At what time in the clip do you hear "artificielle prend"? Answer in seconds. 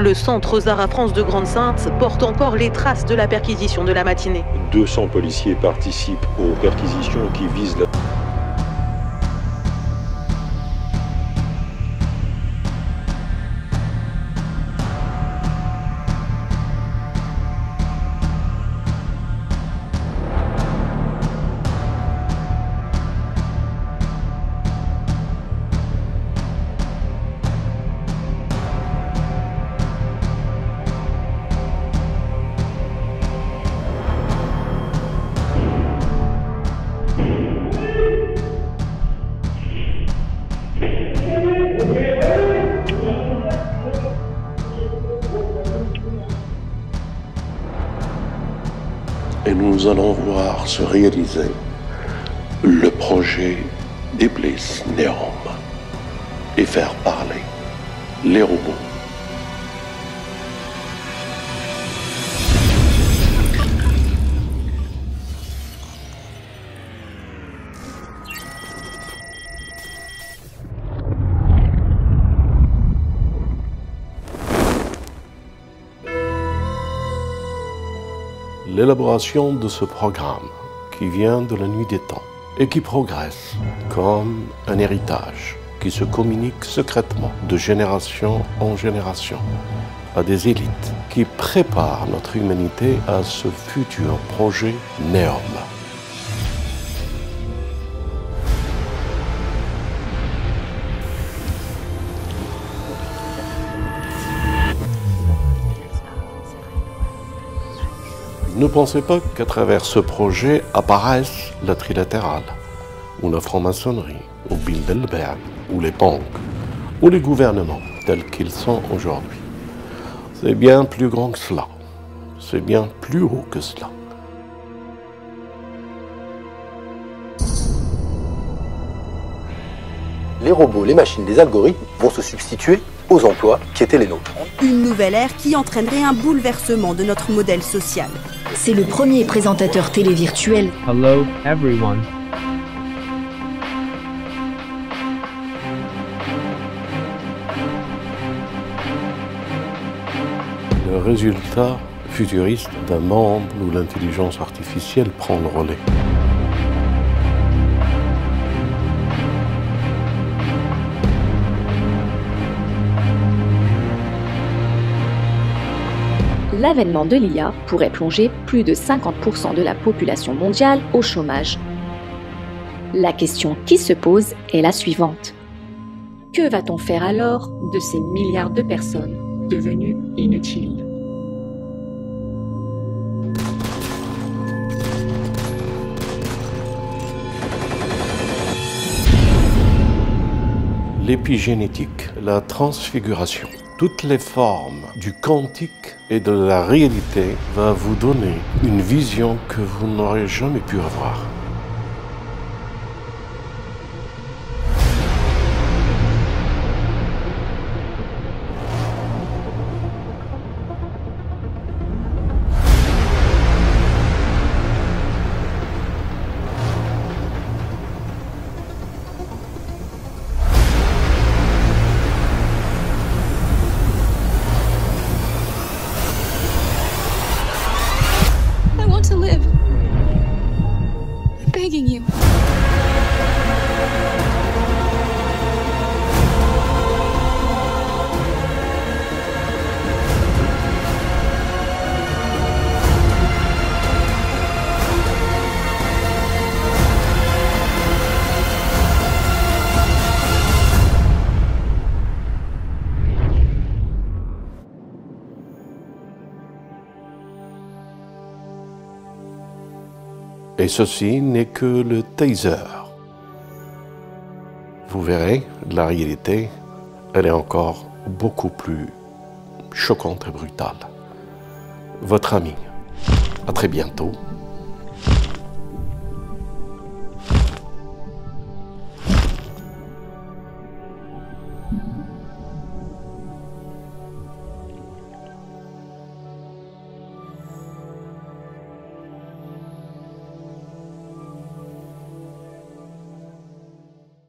154.40-155.38